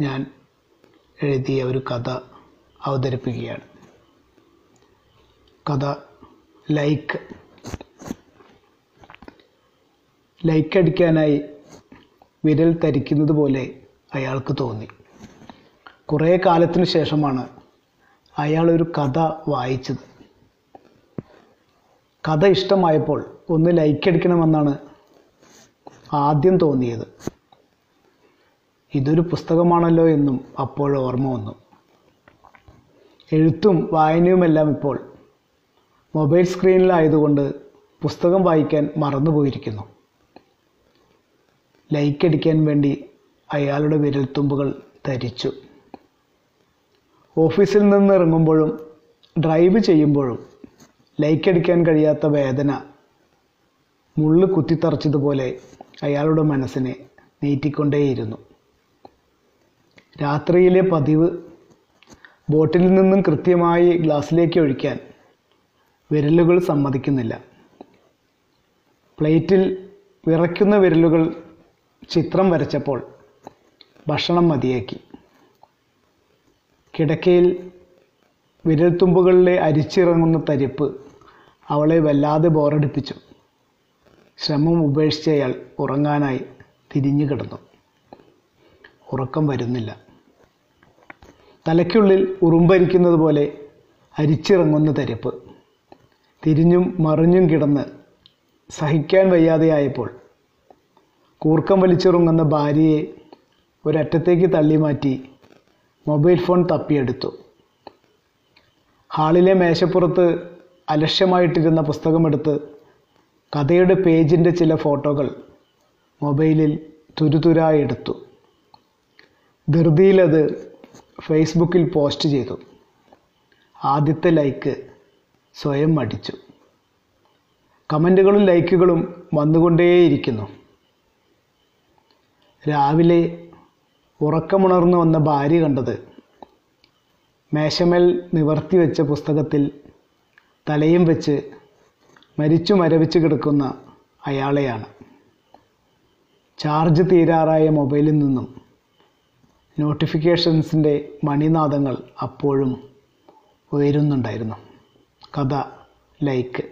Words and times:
ഞാൻ 0.00 0.26
എഴുതിയ 1.22 1.64
ഒരു 1.64 1.78
കഥ 1.78 2.10
അവതരിപ്പിക്കുകയാണ്. 2.82 3.60
കഥ 5.70 5.94
ലൈക്ക്. 6.70 7.18
ലൈക്ക് 10.46 10.78
അടിക്കാനായി 10.78 11.44
വിരൽ 12.44 12.72
തരിക്കുന്നത് 12.84 13.32
പോലെ 13.32 13.80
അയാൾക്ക് 14.14 14.56
തോന്നി. 14.60 14.88
കുറേ 16.06 16.38
കാലത്തിന് 16.46 16.84
ശേഷമാണ് 16.84 17.48
അയാൾ 18.38 18.70
ഒരു 18.70 18.82
കഥ 18.82 19.18
വായിച്ചത്. 19.48 19.96
കഥ 22.28 22.46
ഇഷ്ടമായപ്പോൾ 22.46 23.38
ഒന്ന് 23.50 23.76
ലൈക്ക് 23.76 24.08
അടിക്കണമെന്നാണ് 24.08 24.78
ആദ്യം 26.12 26.58
തോന്നിയത്. 26.58 27.37
ഇതൊരു 28.94 29.20
പുസ്തകമാണല്ലോ 29.20 30.08
എന്നും 30.08 30.44
അപ്പോൾ 30.60 30.98
ഓർമ്മ 30.98 31.34
വന്നു. 31.34 31.54
എഴുത്തും 33.32 33.88
വായനയുമെല്ലാം 33.92 34.70
ഇപ്പോൾ 34.70 35.12
മൊബൈൽ 36.16 36.44
സ്ക്രീനിലായതുകൊണ്ട് 36.44 37.54
പുസ്തകം 38.02 38.44
വായിക്കാൻ 38.44 38.90
മറന്നുപോയിരിക്കുന്നു. 38.96 39.82
ലൈക്ക് 41.92 42.26
അടിക്കാൻ 42.26 42.64
വേണ്ടി 42.64 43.04
അയാളുടെ 43.52 43.96
വിരൽത്തുമ്പുകൾ 43.96 44.82
ധരിച്ചു. 45.06 45.52
ഓഫീസിൽ 47.38 47.88
നിന്ന് 47.88 48.14
ഇറങ്ങുമ്പോഴും 48.14 48.80
ഡ്രൈവ് 49.40 49.78
ചെയ്യുമ്പോഴും 49.78 50.38
ലൈക്ക് 51.20 51.48
അടിക്കാൻ 51.48 51.86
കഴിയാത്ത 51.86 52.26
വേദന 52.26 52.80
മുള്ളു 54.18 54.46
കുത്തിത്തറച്ചതുപോലെ 54.46 55.58
അയാളുടെ 56.02 56.42
മനസ്സിനെ 56.42 56.96
നീറ്റിക്കൊണ്ടേയിരുന്നു. 57.44 58.47
രാത്രിയിലെ 60.22 60.80
പതിവ് 60.80 61.38
ബോട്ടിൽ 62.50 62.94
നിന്നും 62.94 63.22
കൃത്യമായി 63.22 63.98
ഗ്ലാസ്സിലേക്ക് 63.98 64.60
ഒഴിക്കാൻ 64.60 64.98
വിരലുകൾ 66.12 66.58
സമ്മതിക്കുന്നില്ല. 66.58 67.40
പ്ലേറ്റിൽ 69.18 69.88
വിറയ്ക്കുന്ന 70.28 70.76
വിരലുകൾ 70.76 71.42
ചിത്രം 72.10 72.50
വരച്ചപ്പോൾ 72.50 73.02
ഭക്ഷണം 74.08 74.48
മതിയാക്കി. 74.48 75.00
കിടക്കയിൽ 76.98 77.70
വിരൽത്തുമ്പുകളിലെ 78.66 79.56
അരിച്ചിറങ്ങുന്ന 79.58 80.42
തരിപ്പ് 80.50 81.00
അവളെ 81.68 81.98
വല്ലാതെ 81.98 82.48
ബോറടിപ്പിച്ചു. 82.48 83.14
ശ്രമം 84.38 84.82
ഉപേക്ഷിച്ചയാൾ 84.82 85.54
ഉറങ്ങാനായി 85.78 86.40
തിരിഞ്ഞു 86.94 87.24
കിടന്നു 87.24 87.58
ഉറക്കം 89.12 89.46
വരുന്നില്ല. 89.46 90.07
തലയ്ക്കുള്ളിൽ 91.68 92.36
ഉറുമ്പരിക്കുന്നത് 92.42 93.14
പോലെ 93.14 93.58
അരിച്ചിറങ്ങുന്ന 94.18 94.94
തരിപ്പ്. 94.98 95.42
തിരിഞ്ഞും 96.46 96.96
മറിഞ്ഞും 97.00 97.50
കിടന്ന് 97.50 97.84
സഹിക്കാൻ 98.70 99.30
വയ്യാതെയായപ്പോൾ 99.30 100.16
കൂർക്കം 101.38 101.80
വലിച്ചിറങ്ങുന്ന 101.80 102.42
ഭാര്യയെ 102.42 103.06
ഒരറ്റത്തേക്ക് 103.86 104.52
തള്ളി 104.52 104.76
മാറ്റി 104.76 105.30
മൊബൈൽ 106.08 106.38
ഫോൺ 106.38 106.66
തപ്പിയെടുത്തു. 106.72 107.38
ഹാളിലെ 109.14 109.54
മേശപ്പുറത്ത് 109.54 110.38
അലക്ഷ്യമായിട്ടിരുന്ന 110.90 111.80
പുസ്തകമെടുത്ത് 111.80 112.60
കഥയുടെ 113.56 113.94
പേജിന്റെ 113.94 114.50
ചില 114.50 114.74
ഫോട്ടോകൾ 114.74 115.42
മൊബൈലിൽ 116.22 116.86
തുരുതുരായെടുത്തു. 117.20 118.26
ധൃതിയിലത് 119.70 120.67
ഫേസ്ബുക്കിൽ 121.20 121.90
പോസ്റ്റ് 121.90 122.28
ചെയ്തു. 122.28 122.60
ആദ്യത്തെ 123.84 124.30
ലൈക്ക് 124.30 124.90
സ്വയം 125.54 126.00
അടിച്ചു. 126.00 126.32
കമന്റുകളും 127.92 128.44
ലൈക്കുകളും 128.44 129.28
വന്നുകൊണ്ടേയിരിക്കുന്നു. 129.34 130.48
രാവിലെ 132.68 133.48
ഉറക്കമുണർന്നു 134.20 134.98
വന്ന 134.98 135.18
ഭാര്യ 135.18 135.60
കണ്ടത് 135.60 136.08
മേശമേൽ 137.54 138.30
നിവർത്തി 138.34 138.76
വെച്ച 138.76 139.00
പുസ്തകത്തിൽ 139.00 139.70
തലയും 140.70 141.04
വെച്ച് 141.04 141.50
മരിച്ചു 142.38 142.74
മരവിച്ച് 142.74 143.18
കിടക്കുന്ന 143.18 143.74
അയാളെയാണ്. 144.26 144.84
ചാർജ് 146.58 147.02
തീരാറായ 147.10 147.68
മൊബൈലിൽ 147.68 148.18
നിന്നും 148.18 148.67
നോട്ടിഫിക്കേഷൻസിന്റെ 149.78 151.08
മണിനാദങ്ങൾ 151.24 151.96
അപ്പോഴും 152.22 152.88
ഉയരുന്നുണ്ടായിരുന്നു. 153.72 154.54
കഥ 155.38 155.62
ലൈക്ക്. 156.22 156.64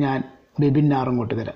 ഞാൻ 0.00 0.22
ബിബിൻ 0.60 0.88
നാറങ്ങോട്ടുകര 0.88 1.50